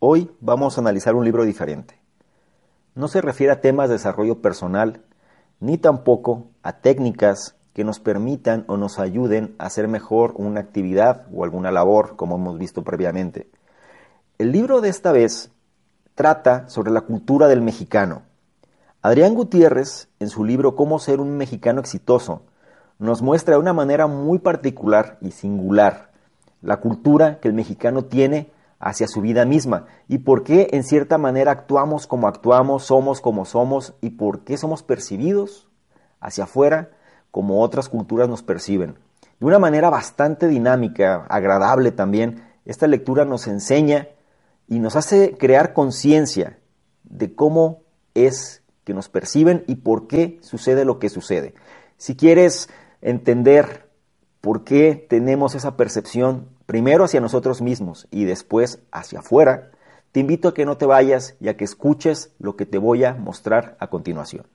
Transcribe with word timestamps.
Hoy 0.00 0.30
vamos 0.40 0.78
a 0.78 0.80
analizar 0.80 1.16
un 1.16 1.24
libro 1.24 1.44
diferente. 1.44 1.98
no 2.94 3.08
se 3.08 3.20
refiere 3.20 3.52
a 3.52 3.60
temas 3.60 3.88
de 3.88 3.94
desarrollo 3.94 4.40
personal, 4.40 5.02
ni 5.58 5.76
tampoco 5.76 6.46
a 6.62 6.74
técnicas 6.74 7.56
que 7.72 7.82
nos 7.82 7.98
permitan 7.98 8.64
o 8.68 8.76
nos 8.76 9.00
ayuden 9.00 9.56
a 9.58 9.66
hacer 9.66 9.88
mejor 9.88 10.34
una 10.36 10.60
actividad 10.60 11.26
o 11.32 11.42
alguna 11.42 11.72
labor, 11.72 12.14
como 12.14 12.36
hemos 12.36 12.58
visto 12.58 12.84
previamente. 12.84 13.50
El 14.38 14.52
libro 14.52 14.80
de 14.80 14.88
esta 14.88 15.10
vez 15.10 15.50
trata 16.14 16.68
sobre 16.68 16.92
la 16.92 17.00
cultura 17.00 17.48
del 17.48 17.60
mexicano. 17.60 18.22
Adrián 19.02 19.34
Gutiérrez, 19.34 20.08
en 20.20 20.28
su 20.28 20.44
libro 20.44 20.76
Cómo 20.76 21.00
ser 21.00 21.18
un 21.18 21.36
mexicano 21.36 21.80
exitoso, 21.80 22.42
nos 23.00 23.20
muestra 23.20 23.54
de 23.54 23.60
una 23.60 23.72
manera 23.72 24.06
muy 24.06 24.38
particular 24.38 25.18
y 25.20 25.32
singular 25.32 26.12
la 26.62 26.76
cultura 26.76 27.40
que 27.40 27.48
el 27.48 27.54
mexicano 27.54 28.04
tiene 28.04 28.52
hacia 28.78 29.08
su 29.08 29.20
vida 29.20 29.44
misma 29.44 29.86
y 30.06 30.18
por 30.18 30.44
qué 30.44 30.68
en 30.72 30.84
cierta 30.84 31.18
manera 31.18 31.52
actuamos 31.52 32.06
como 32.06 32.28
actuamos, 32.28 32.84
somos 32.84 33.20
como 33.20 33.44
somos 33.44 33.94
y 34.00 34.10
por 34.10 34.44
qué 34.44 34.56
somos 34.56 34.82
percibidos 34.82 35.68
hacia 36.20 36.44
afuera 36.44 36.90
como 37.30 37.62
otras 37.62 37.88
culturas 37.88 38.28
nos 38.28 38.42
perciben. 38.42 38.96
De 39.40 39.46
una 39.46 39.58
manera 39.58 39.90
bastante 39.90 40.48
dinámica, 40.48 41.26
agradable 41.28 41.92
también, 41.92 42.42
esta 42.64 42.86
lectura 42.86 43.24
nos 43.24 43.46
enseña 43.46 44.08
y 44.66 44.80
nos 44.80 44.96
hace 44.96 45.36
crear 45.38 45.72
conciencia 45.72 46.58
de 47.04 47.34
cómo 47.34 47.82
es 48.14 48.62
que 48.84 48.94
nos 48.94 49.08
perciben 49.08 49.64
y 49.66 49.76
por 49.76 50.06
qué 50.08 50.38
sucede 50.42 50.84
lo 50.84 50.98
que 50.98 51.08
sucede. 51.08 51.54
Si 51.96 52.16
quieres 52.16 52.68
entender 53.00 53.88
por 54.40 54.64
qué 54.64 55.06
tenemos 55.08 55.54
esa 55.54 55.76
percepción 55.76 56.48
primero 56.68 57.04
hacia 57.04 57.22
nosotros 57.22 57.62
mismos 57.62 58.06
y 58.10 58.26
después 58.26 58.80
hacia 58.92 59.20
afuera, 59.20 59.70
te 60.12 60.20
invito 60.20 60.48
a 60.48 60.54
que 60.54 60.66
no 60.66 60.76
te 60.76 60.84
vayas 60.84 61.34
y 61.40 61.48
a 61.48 61.56
que 61.56 61.64
escuches 61.64 62.34
lo 62.38 62.56
que 62.56 62.66
te 62.66 62.76
voy 62.76 63.04
a 63.04 63.14
mostrar 63.14 63.78
a 63.80 63.86
continuación. 63.86 64.46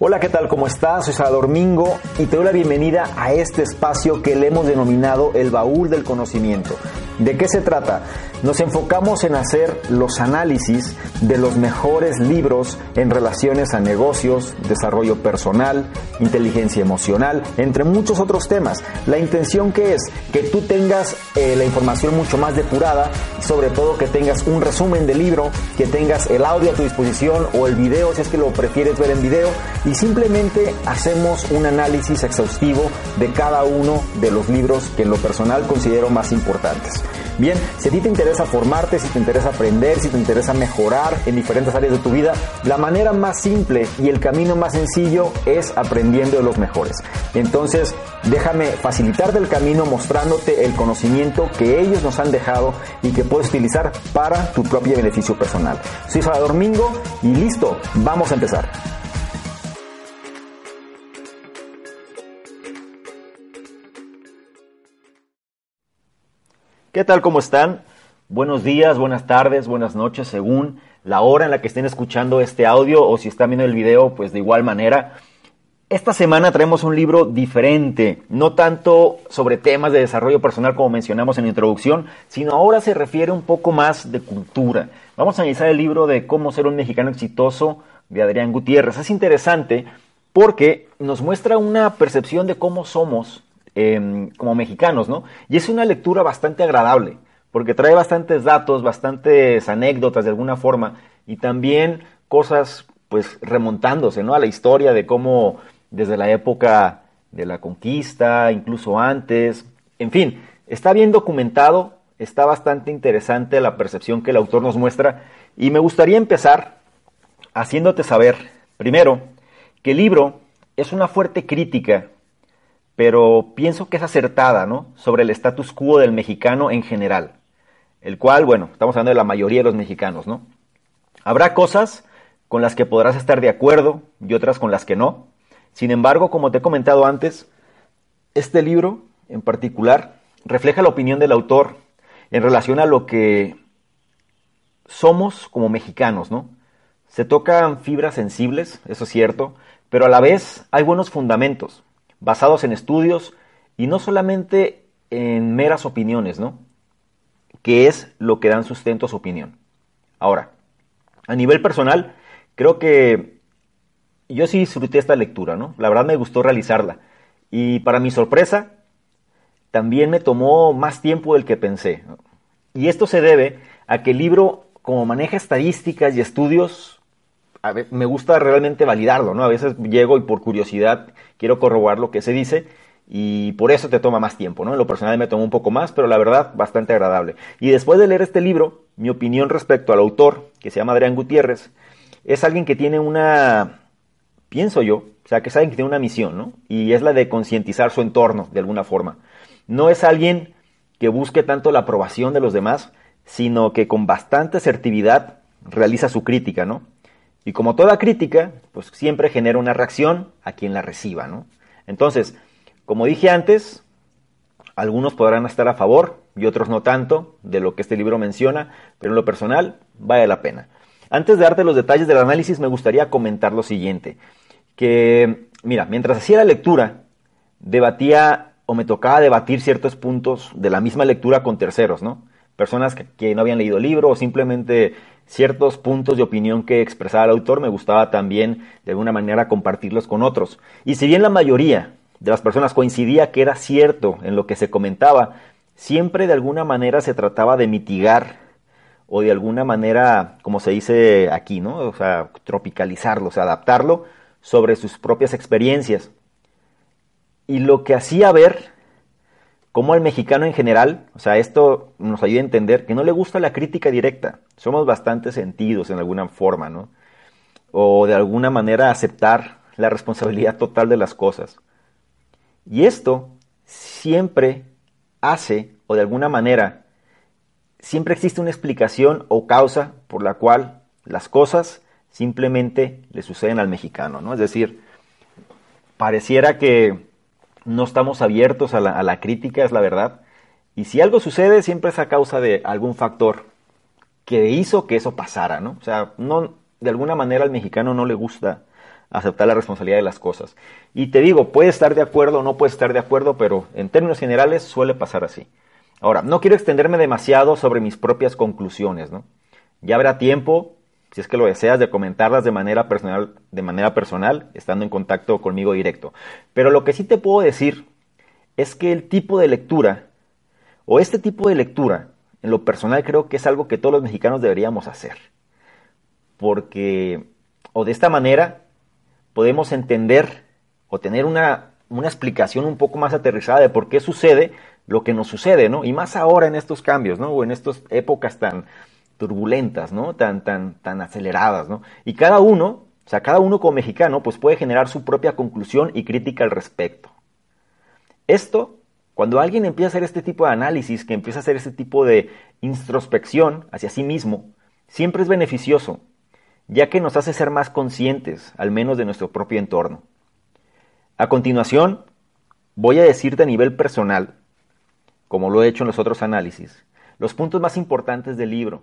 Hola, 0.00 0.18
¿qué 0.18 0.28
tal? 0.28 0.48
¿Cómo 0.48 0.66
estás? 0.66 1.04
Soy 1.04 1.14
Salvador 1.14 1.46
Mingo 1.46 1.98
y 2.18 2.26
te 2.26 2.34
doy 2.34 2.44
la 2.44 2.50
bienvenida 2.50 3.08
a 3.16 3.32
este 3.32 3.62
espacio 3.62 4.20
que 4.22 4.34
le 4.34 4.48
hemos 4.48 4.66
denominado 4.66 5.30
el 5.34 5.52
baúl 5.52 5.88
del 5.88 6.02
conocimiento. 6.02 6.74
¿De 7.18 7.36
qué 7.38 7.48
se 7.48 7.62
trata? 7.62 8.02
Nos 8.42 8.60
enfocamos 8.60 9.24
en 9.24 9.36
hacer 9.36 9.80
los 9.88 10.20
análisis 10.20 10.94
de 11.22 11.38
los 11.38 11.56
mejores 11.56 12.18
libros 12.18 12.76
en 12.94 13.10
relaciones 13.10 13.72
a 13.72 13.80
negocios, 13.80 14.54
desarrollo 14.68 15.16
personal, 15.22 15.86
inteligencia 16.20 16.82
emocional, 16.82 17.42
entre 17.56 17.84
muchos 17.84 18.20
otros 18.20 18.48
temas. 18.48 18.84
La 19.06 19.18
intención 19.18 19.72
que 19.72 19.94
es 19.94 20.02
que 20.30 20.42
tú 20.42 20.60
tengas 20.60 21.16
eh, 21.36 21.56
la 21.56 21.64
información 21.64 22.14
mucho 22.14 22.36
más 22.36 22.54
depurada, 22.54 23.10
sobre 23.40 23.70
todo 23.70 23.96
que 23.96 24.08
tengas 24.08 24.46
un 24.46 24.60
resumen 24.60 25.06
del 25.06 25.18
libro, 25.18 25.50
que 25.78 25.86
tengas 25.86 26.26
el 26.26 26.44
audio 26.44 26.72
a 26.72 26.74
tu 26.74 26.82
disposición 26.82 27.46
o 27.54 27.66
el 27.66 27.76
video 27.76 28.14
si 28.14 28.20
es 28.20 28.28
que 28.28 28.36
lo 28.36 28.48
prefieres 28.48 28.98
ver 28.98 29.10
en 29.10 29.22
video 29.22 29.48
y 29.86 29.94
simplemente 29.94 30.74
hacemos 30.84 31.50
un 31.50 31.64
análisis 31.64 32.22
exhaustivo 32.22 32.90
de 33.18 33.32
cada 33.32 33.64
uno 33.64 34.02
de 34.20 34.30
los 34.30 34.50
libros 34.50 34.90
que 34.96 35.04
en 35.04 35.10
lo 35.10 35.16
personal 35.16 35.66
considero 35.66 36.10
más 36.10 36.32
importantes. 36.32 37.05
Bien, 37.38 37.58
si 37.78 37.88
a 37.88 37.92
ti 37.92 38.00
te 38.00 38.08
interesa 38.08 38.46
formarte, 38.46 38.98
si 38.98 39.08
te 39.08 39.18
interesa 39.18 39.50
aprender, 39.50 40.00
si 40.00 40.08
te 40.08 40.16
interesa 40.16 40.54
mejorar 40.54 41.14
en 41.26 41.36
diferentes 41.36 41.74
áreas 41.74 41.92
de 41.92 41.98
tu 41.98 42.10
vida, 42.10 42.32
la 42.64 42.78
manera 42.78 43.12
más 43.12 43.42
simple 43.42 43.86
y 43.98 44.08
el 44.08 44.20
camino 44.20 44.56
más 44.56 44.72
sencillo 44.72 45.32
es 45.44 45.72
aprendiendo 45.76 46.38
de 46.38 46.42
los 46.42 46.56
mejores. 46.56 46.96
Entonces, 47.34 47.94
déjame 48.24 48.68
facilitarte 48.68 49.38
el 49.38 49.48
camino 49.48 49.84
mostrándote 49.84 50.64
el 50.64 50.74
conocimiento 50.74 51.50
que 51.58 51.78
ellos 51.80 52.02
nos 52.02 52.18
han 52.18 52.32
dejado 52.32 52.72
y 53.02 53.10
que 53.10 53.22
puedes 53.22 53.50
utilizar 53.50 53.92
para 54.14 54.52
tu 54.52 54.62
propio 54.62 54.96
beneficio 54.96 55.38
personal. 55.38 55.78
Soy 56.08 56.22
Salvador 56.22 56.54
Mingo 56.54 56.90
y 57.22 57.34
listo, 57.34 57.76
vamos 57.96 58.30
a 58.30 58.34
empezar. 58.34 58.70
¿Qué 66.96 67.04
tal? 67.04 67.20
¿Cómo 67.20 67.40
están? 67.40 67.82
Buenos 68.30 68.64
días, 68.64 68.96
buenas 68.96 69.26
tardes, 69.26 69.68
buenas 69.68 69.94
noches, 69.94 70.28
según 70.28 70.80
la 71.04 71.20
hora 71.20 71.44
en 71.44 71.50
la 71.50 71.60
que 71.60 71.68
estén 71.68 71.84
escuchando 71.84 72.40
este 72.40 72.64
audio 72.64 73.06
o 73.06 73.18
si 73.18 73.28
están 73.28 73.50
viendo 73.50 73.66
el 73.66 73.74
video, 73.74 74.14
pues 74.14 74.32
de 74.32 74.38
igual 74.38 74.64
manera. 74.64 75.18
Esta 75.90 76.14
semana 76.14 76.52
traemos 76.52 76.84
un 76.84 76.96
libro 76.96 77.26
diferente, 77.26 78.22
no 78.30 78.54
tanto 78.54 79.18
sobre 79.28 79.58
temas 79.58 79.92
de 79.92 79.98
desarrollo 79.98 80.40
personal 80.40 80.74
como 80.74 80.88
mencionamos 80.88 81.36
en 81.36 81.44
la 81.44 81.50
introducción, 81.50 82.06
sino 82.28 82.52
ahora 82.52 82.80
se 82.80 82.94
refiere 82.94 83.30
un 83.30 83.42
poco 83.42 83.72
más 83.72 84.10
de 84.10 84.20
cultura. 84.20 84.88
Vamos 85.18 85.38
a 85.38 85.42
analizar 85.42 85.68
el 85.68 85.76
libro 85.76 86.06
de 86.06 86.26
Cómo 86.26 86.50
ser 86.50 86.66
un 86.66 86.76
mexicano 86.76 87.10
exitoso 87.10 87.82
de 88.08 88.22
Adrián 88.22 88.52
Gutiérrez. 88.52 88.96
Es 88.96 89.10
interesante 89.10 89.84
porque 90.32 90.88
nos 90.98 91.20
muestra 91.20 91.58
una 91.58 91.96
percepción 91.96 92.46
de 92.46 92.54
cómo 92.54 92.86
somos 92.86 93.42
Em, 93.78 94.30
como 94.30 94.54
mexicanos, 94.54 95.06
¿no? 95.06 95.24
Y 95.50 95.58
es 95.58 95.68
una 95.68 95.84
lectura 95.84 96.22
bastante 96.22 96.62
agradable, 96.62 97.18
porque 97.50 97.74
trae 97.74 97.92
bastantes 97.92 98.42
datos, 98.42 98.82
bastantes 98.82 99.68
anécdotas 99.68 100.24
de 100.24 100.30
alguna 100.30 100.56
forma, 100.56 100.94
y 101.26 101.36
también 101.36 102.02
cosas, 102.26 102.86
pues, 103.10 103.38
remontándose, 103.42 104.22
¿no? 104.22 104.32
A 104.32 104.38
la 104.38 104.46
historia 104.46 104.94
de 104.94 105.04
cómo 105.04 105.58
desde 105.90 106.16
la 106.16 106.30
época 106.30 107.02
de 107.32 107.44
la 107.44 107.58
conquista, 107.58 108.50
incluso 108.50 108.98
antes, 108.98 109.66
en 109.98 110.10
fin, 110.10 110.42
está 110.66 110.94
bien 110.94 111.12
documentado, 111.12 111.98
está 112.18 112.46
bastante 112.46 112.90
interesante 112.90 113.60
la 113.60 113.76
percepción 113.76 114.22
que 114.22 114.30
el 114.30 114.38
autor 114.38 114.62
nos 114.62 114.78
muestra, 114.78 115.24
y 115.54 115.70
me 115.70 115.80
gustaría 115.80 116.16
empezar 116.16 116.78
haciéndote 117.52 118.04
saber, 118.04 118.36
primero, 118.78 119.20
que 119.82 119.90
el 119.90 119.98
libro 119.98 120.40
es 120.78 120.94
una 120.94 121.08
fuerte 121.08 121.44
crítica 121.44 122.06
pero 122.96 123.52
pienso 123.54 123.88
que 123.88 123.98
es 123.98 124.02
acertada, 124.02 124.66
¿no? 124.66 124.86
Sobre 124.96 125.22
el 125.22 125.30
status 125.30 125.72
quo 125.72 125.98
del 125.98 126.12
mexicano 126.12 126.70
en 126.70 126.82
general, 126.82 127.34
el 128.00 128.16
cual, 128.16 128.46
bueno, 128.46 128.70
estamos 128.72 128.96
hablando 128.96 129.10
de 129.10 129.16
la 129.16 129.24
mayoría 129.24 129.60
de 129.60 129.64
los 129.64 129.74
mexicanos, 129.74 130.26
¿no? 130.26 130.40
Habrá 131.22 131.52
cosas 131.52 132.04
con 132.48 132.62
las 132.62 132.74
que 132.74 132.86
podrás 132.86 133.14
estar 133.14 133.40
de 133.40 133.50
acuerdo 133.50 134.02
y 134.26 134.32
otras 134.32 134.58
con 134.58 134.70
las 134.70 134.86
que 134.86 134.96
no. 134.96 135.26
Sin 135.72 135.90
embargo, 135.90 136.30
como 136.30 136.50
te 136.50 136.58
he 136.58 136.62
comentado 136.62 137.04
antes, 137.04 137.50
este 138.34 138.62
libro 138.62 139.02
en 139.28 139.42
particular 139.42 140.20
refleja 140.44 140.82
la 140.82 140.88
opinión 140.88 141.18
del 141.18 141.32
autor 141.32 141.76
en 142.30 142.42
relación 142.42 142.78
a 142.78 142.86
lo 142.86 143.04
que 143.04 143.56
somos 144.86 145.48
como 145.48 145.68
mexicanos, 145.68 146.30
¿no? 146.30 146.48
Se 147.08 147.24
tocan 147.24 147.80
fibras 147.80 148.14
sensibles, 148.14 148.80
eso 148.88 149.04
es 149.04 149.10
cierto, 149.10 149.54
pero 149.90 150.06
a 150.06 150.08
la 150.08 150.20
vez 150.20 150.66
hay 150.70 150.82
buenos 150.82 151.10
fundamentos 151.10 151.82
basados 152.20 152.64
en 152.64 152.72
estudios 152.72 153.34
y 153.76 153.86
no 153.86 153.98
solamente 153.98 154.84
en 155.10 155.54
meras 155.54 155.86
opiniones, 155.86 156.40
¿no? 156.40 156.58
Que 157.62 157.86
es 157.86 158.12
lo 158.18 158.40
que 158.40 158.48
dan 158.48 158.64
sustento 158.64 159.06
a 159.06 159.08
su 159.08 159.16
opinión. 159.16 159.58
Ahora, 160.18 160.50
a 161.26 161.34
nivel 161.34 161.60
personal, 161.62 162.14
creo 162.54 162.78
que 162.78 163.40
yo 164.28 164.46
sí 164.46 164.58
disfruté 164.58 164.98
esta 164.98 165.16
lectura, 165.16 165.56
¿no? 165.56 165.74
La 165.78 165.88
verdad 165.88 166.04
me 166.04 166.16
gustó 166.16 166.42
realizarla. 166.42 166.98
Y 167.50 167.80
para 167.80 168.00
mi 168.00 168.10
sorpresa, 168.10 168.72
también 169.70 170.10
me 170.10 170.20
tomó 170.20 170.72
más 170.72 171.00
tiempo 171.02 171.34
del 171.34 171.44
que 171.44 171.56
pensé. 171.56 172.04
Y 172.74 172.88
esto 172.88 173.06
se 173.06 173.20
debe 173.20 173.60
a 173.86 174.02
que 174.02 174.12
el 174.12 174.18
libro, 174.18 174.66
como 174.82 175.06
maneja 175.06 175.36
estadísticas 175.36 176.16
y 176.16 176.20
estudios, 176.20 176.95
me 177.90 178.04
gusta 178.04 178.38
realmente 178.38 178.84
validarlo, 178.84 179.34
¿no? 179.34 179.44
A 179.44 179.48
veces 179.48 179.76
llego 179.78 180.16
y 180.18 180.22
por 180.22 180.40
curiosidad 180.40 181.08
quiero 181.38 181.58
corroborar 181.58 181.98
lo 181.98 182.10
que 182.10 182.22
se 182.22 182.32
dice 182.32 182.66
y 183.08 183.52
por 183.52 183.70
eso 183.70 183.88
te 183.88 184.00
toma 184.00 184.18
más 184.18 184.36
tiempo, 184.36 184.64
¿no? 184.64 184.72
En 184.72 184.78
lo 184.78 184.86
personal 184.86 185.16
me 185.18 185.28
tomó 185.28 185.44
un 185.44 185.50
poco 185.50 185.70
más, 185.70 185.92
pero 185.92 186.08
la 186.08 186.18
verdad 186.18 186.52
bastante 186.54 186.92
agradable. 186.92 187.36
Y 187.60 187.70
después 187.70 187.98
de 187.98 188.08
leer 188.08 188.22
este 188.22 188.40
libro, 188.40 188.82
mi 188.96 189.10
opinión 189.10 189.48
respecto 189.48 189.92
al 189.92 190.00
autor, 190.00 190.50
que 190.60 190.70
se 190.70 190.80
llama 190.80 190.92
Adrián 190.92 191.14
Gutiérrez, 191.14 191.70
es 192.24 192.42
alguien 192.42 192.64
que 192.64 192.74
tiene 192.74 192.98
una, 192.98 193.80
pienso 194.48 194.82
yo, 194.82 194.96
o 194.96 195.28
sea, 195.28 195.40
que 195.42 195.48
es 195.48 195.56
alguien 195.56 195.70
que 195.70 195.76
tiene 195.76 195.88
una 195.88 195.98
misión, 195.98 196.36
¿no? 196.36 196.52
Y 196.68 196.92
es 196.92 197.02
la 197.02 197.12
de 197.12 197.28
concientizar 197.28 197.90
su 197.90 198.00
entorno 198.00 198.48
de 198.52 198.60
alguna 198.60 198.84
forma. 198.84 199.18
No 199.68 199.90
es 199.90 200.02
alguien 200.02 200.54
que 200.98 201.08
busque 201.08 201.42
tanto 201.42 201.70
la 201.70 201.80
aprobación 201.80 202.32
de 202.32 202.40
los 202.40 202.52
demás, 202.52 202.92
sino 203.24 203.72
que 203.72 203.86
con 203.86 204.06
bastante 204.06 204.56
asertividad 204.56 205.38
realiza 205.62 206.08
su 206.08 206.24
crítica, 206.24 206.64
¿no? 206.64 206.82
Y 207.46 207.52
como 207.52 207.76
toda 207.76 207.96
crítica, 207.96 208.50
pues 208.72 208.88
siempre 208.92 209.30
genera 209.30 209.56
una 209.58 209.72
reacción 209.72 210.32
a 210.42 210.52
quien 210.52 210.74
la 210.74 210.82
reciba, 210.82 211.28
¿no? 211.28 211.46
Entonces, 211.86 212.36
como 212.84 213.06
dije 213.06 213.30
antes, 213.30 213.84
algunos 214.74 215.14
podrán 215.14 215.46
estar 215.46 215.68
a 215.68 215.74
favor 215.74 216.24
y 216.34 216.46
otros 216.46 216.68
no 216.68 216.82
tanto 216.82 217.38
de 217.44 217.60
lo 217.60 217.76
que 217.76 217.82
este 217.82 217.96
libro 217.96 218.18
menciona, 218.18 218.72
pero 218.98 219.12
en 219.12 219.14
lo 219.14 219.24
personal 219.24 219.78
vale 219.96 220.26
la 220.26 220.42
pena. 220.42 220.66
Antes 221.08 221.38
de 221.38 221.44
darte 221.44 221.62
los 221.62 221.76
detalles 221.76 222.08
del 222.08 222.18
análisis, 222.18 222.58
me 222.58 222.66
gustaría 222.66 223.10
comentar 223.10 223.52
lo 223.52 223.62
siguiente, 223.62 224.18
que, 224.74 225.46
mira, 225.62 225.84
mientras 225.84 226.18
hacía 226.18 226.38
la 226.38 226.44
lectura, 226.44 227.04
debatía 227.60 228.54
o 228.66 228.74
me 228.74 228.84
tocaba 228.84 229.20
debatir 229.20 229.60
ciertos 229.60 229.94
puntos 229.94 230.50
de 230.56 230.70
la 230.70 230.80
misma 230.80 231.04
lectura 231.04 231.44
con 231.44 231.58
terceros, 231.58 232.02
¿no? 232.02 232.24
Personas 232.56 232.94
que, 232.94 233.34
no 233.34 233.42
habían 233.42 233.58
leído 233.58 233.76
el 233.76 233.82
libro 233.82 234.08
o 234.08 234.16
simplemente 234.16 234.94
ciertos 235.26 235.76
puntos 235.76 236.16
de 236.16 236.22
opinión 236.22 236.62
que 236.62 236.80
expresaba 236.80 237.24
el 237.24 237.30
autor, 237.30 237.60
me 237.60 237.68
gustaba 237.68 238.10
también 238.10 238.66
de 238.84 238.92
alguna 238.92 239.12
manera 239.12 239.48
compartirlos 239.48 240.06
con 240.06 240.22
otros. 240.22 240.58
Y 240.84 240.94
si 240.94 241.06
bien 241.06 241.22
la 241.22 241.28
mayoría 241.28 241.94
de 242.20 242.30
las 242.30 242.40
personas 242.40 242.72
coincidía 242.72 243.30
que 243.30 243.42
era 243.42 243.56
cierto 243.56 244.18
en 244.22 244.36
lo 244.36 244.46
que 244.46 244.56
se 244.56 244.70
comentaba, 244.70 245.36
siempre 245.74 246.26
de 246.26 246.32
alguna 246.32 246.64
manera 246.64 247.00
se 247.02 247.12
trataba 247.12 247.56
de 247.56 247.66
mitigar 247.66 248.38
o 249.06 249.20
de 249.20 249.30
alguna 249.30 249.64
manera, 249.64 250.38
como 250.42 250.58
se 250.58 250.70
dice 250.70 251.28
aquí, 251.30 251.60
¿no? 251.60 251.76
O 251.78 251.94
sea, 251.94 252.30
tropicalizarlo, 252.44 253.28
o 253.28 253.40
adaptarlo 253.40 254.04
sobre 254.40 254.76
sus 254.76 254.98
propias 254.98 255.34
experiencias. 255.34 256.10
Y 257.46 257.60
lo 257.60 257.84
que 257.84 257.94
hacía 257.94 258.32
ver 258.32 258.75
cómo 259.76 259.92
al 259.92 260.00
mexicano 260.00 260.46
en 260.46 260.54
general, 260.54 261.04
o 261.14 261.18
sea, 261.18 261.36
esto 261.36 261.92
nos 261.98 262.22
ayuda 262.22 262.40
a 262.40 262.44
entender 262.44 262.86
que 262.86 262.94
no 262.94 263.04
le 263.04 263.12
gusta 263.12 263.40
la 263.40 263.52
crítica 263.52 263.90
directa. 263.90 264.40
Somos 264.56 264.86
bastante 264.86 265.32
sentidos 265.32 265.90
en 265.90 265.98
alguna 265.98 266.28
forma, 266.28 266.70
¿no? 266.70 266.88
O 267.72 268.06
de 268.06 268.14
alguna 268.14 268.48
manera 268.48 268.90
aceptar 268.90 269.58
la 269.76 269.90
responsabilidad 269.90 270.56
total 270.56 270.88
de 270.88 270.96
las 270.96 271.12
cosas. 271.12 271.58
Y 272.64 272.86
esto 272.86 273.28
siempre 273.66 274.64
hace, 275.20 275.74
o 275.86 275.94
de 275.94 276.00
alguna 276.00 276.30
manera, 276.30 276.86
siempre 277.78 278.14
existe 278.14 278.40
una 278.40 278.48
explicación 278.48 279.26
o 279.28 279.46
causa 279.46 279.92
por 280.06 280.22
la 280.22 280.32
cual 280.32 280.84
las 281.04 281.28
cosas 281.28 281.82
simplemente 282.08 283.02
le 283.10 283.20
suceden 283.20 283.58
al 283.58 283.68
mexicano, 283.68 284.22
¿no? 284.22 284.32
Es 284.32 284.38
decir, 284.38 284.80
pareciera 285.98 286.56
que 286.56 287.04
no 287.66 287.84
estamos 287.84 288.22
abiertos 288.22 288.74
a 288.74 288.80
la, 288.80 289.20
crítica, 289.20 289.64
es 289.64 289.72
la 289.72 289.80
verdad. 289.80 290.20
Y 290.74 290.84
si 290.84 291.00
algo 291.00 291.20
sucede, 291.20 291.62
siempre 291.62 291.90
es 291.90 291.98
a 291.98 292.08
causa 292.08 292.40
de 292.40 292.62
algún 292.64 292.94
factor 292.94 293.44
que 294.24 294.50
hizo 294.50 294.86
que 294.86 294.96
eso 294.96 295.16
pasara, 295.16 295.60
¿no? 295.60 295.76
O 295.80 295.84
sea, 295.84 296.12
no, 296.18 296.54
de 296.80 296.90
alguna 296.90 297.14
manera 297.14 297.44
al 297.44 297.50
mexicano 297.50 297.94
no 297.94 298.06
le 298.06 298.14
gusta 298.14 298.62
aceptar 299.10 299.46
la 299.46 299.54
responsabilidad 299.54 299.98
de 299.98 300.02
las 300.02 300.18
cosas. 300.18 300.56
Y 300.94 301.08
te 301.08 301.20
digo, 301.20 301.52
puede 301.52 301.68
estar 301.68 301.94
de 301.94 302.02
acuerdo 302.02 302.40
o 302.40 302.42
no 302.42 302.56
puede 302.56 302.72
estar 302.72 302.92
de 302.92 302.98
acuerdo, 302.98 303.36
pero 303.36 303.66
en 303.74 303.88
términos 303.88 304.18
generales 304.18 304.62
suele 304.62 304.94
pasar 304.94 305.24
así. 305.24 305.46
Ahora, 306.00 306.22
no 306.22 306.40
quiero 306.40 306.56
extenderme 306.56 306.98
demasiado 306.98 307.56
sobre 307.56 307.80
mis 307.80 307.96
propias 307.96 308.36
conclusiones, 308.36 309.10
¿no? 309.10 309.24
Ya 309.80 309.94
habrá 309.94 310.18
tiempo, 310.18 310.75
si 311.16 311.22
es 311.22 311.28
que 311.28 311.38
lo 311.38 311.46
deseas, 311.46 311.78
de 311.78 311.88
comentarlas 311.88 312.44
de 312.44 312.50
manera 312.50 312.90
personal, 312.90 313.36
de 313.50 313.62
manera 313.62 313.94
personal, 313.94 314.50
estando 314.52 314.84
en 314.84 314.90
contacto 314.90 315.40
conmigo 315.40 315.72
directo. 315.72 316.12
Pero 316.52 316.70
lo 316.70 316.84
que 316.84 316.92
sí 316.92 317.04
te 317.04 317.16
puedo 317.16 317.40
decir 317.40 317.86
es 318.58 318.74
que 318.74 318.92
el 318.92 319.08
tipo 319.08 319.38
de 319.38 319.48
lectura, 319.48 320.08
o 320.84 321.00
este 321.00 321.18
tipo 321.18 321.48
de 321.48 321.54
lectura, 321.54 322.08
en 322.42 322.50
lo 322.50 322.66
personal 322.66 323.02
creo 323.02 323.30
que 323.30 323.38
es 323.38 323.46
algo 323.46 323.66
que 323.66 323.78
todos 323.78 323.94
los 323.94 324.02
mexicanos 324.02 324.42
deberíamos 324.42 324.88
hacer. 324.88 325.16
Porque, 326.36 327.24
o 327.72 327.86
de 327.86 327.92
esta 327.92 328.10
manera, 328.10 328.64
podemos 329.32 329.72
entender 329.72 330.44
o 330.88 331.00
tener 331.00 331.24
una, 331.24 331.70
explicación 332.04 332.66
un 332.66 332.76
poco 332.76 332.98
más 332.98 333.14
aterrizada 333.14 333.60
de 333.60 333.70
por 333.70 333.88
qué 333.88 334.00
sucede 334.00 334.52
lo 334.86 335.02
que 335.02 335.14
nos 335.14 335.28
sucede, 335.28 335.70
¿no? 335.70 335.82
Y 335.82 335.94
más 335.94 336.14
ahora 336.14 336.46
en 336.46 336.56
estos 336.56 336.82
cambios, 336.82 337.18
¿no? 337.18 337.30
O 337.30 337.42
en 337.42 337.52
estas 337.52 337.82
épocas 337.88 338.38
tan 338.38 338.66
turbulentas, 339.16 339.92
¿no? 339.92 340.14
Tan, 340.14 340.44
tan, 340.44 340.74
tan 340.82 341.00
aceleradas, 341.00 341.68
¿no? 341.68 341.82
Y 342.04 342.14
cada 342.14 342.40
uno, 342.40 342.66
o 343.04 343.08
sea, 343.08 343.22
cada 343.22 343.38
uno 343.38 343.60
como 343.60 343.72
mexicano, 343.72 344.22
pues 344.22 344.38
puede 344.38 344.56
generar 344.56 344.88
su 344.88 345.04
propia 345.04 345.36
conclusión 345.36 345.90
y 345.94 346.04
crítica 346.04 346.44
al 346.44 346.50
respecto. 346.50 347.10
Esto, 348.26 348.80
cuando 349.14 349.40
alguien 349.40 349.64
empieza 349.64 349.86
a 349.86 349.92
hacer 349.92 350.02
este 350.02 350.22
tipo 350.22 350.46
de 350.46 350.52
análisis, 350.52 351.04
que 351.04 351.14
empieza 351.14 351.38
a 351.38 351.40
hacer 351.40 351.56
este 351.56 351.70
tipo 351.70 352.04
de 352.04 352.30
introspección 352.60 353.66
hacia 353.72 353.90
sí 353.90 354.02
mismo, 354.02 354.50
siempre 354.88 355.22
es 355.22 355.28
beneficioso, 355.28 356.00
ya 356.68 356.90
que 356.90 357.00
nos 357.00 357.16
hace 357.16 357.32
ser 357.32 357.50
más 357.50 357.70
conscientes, 357.70 358.52
al 358.56 358.70
menos 358.70 358.98
de 358.98 359.04
nuestro 359.04 359.30
propio 359.30 359.58
entorno. 359.58 360.02
A 361.16 361.28
continuación, 361.28 362.04
voy 362.74 362.98
a 362.98 363.04
decirte 363.04 363.44
a 363.44 363.46
nivel 363.46 363.76
personal, 363.76 364.34
como 365.28 365.50
lo 365.50 365.62
he 365.62 365.68
hecho 365.68 365.84
en 365.84 365.88
los 365.88 365.98
otros 365.98 366.22
análisis, 366.22 366.84
los 367.18 367.34
puntos 367.34 367.60
más 367.60 367.76
importantes 367.76 368.36
del 368.36 368.50
libro, 368.50 368.82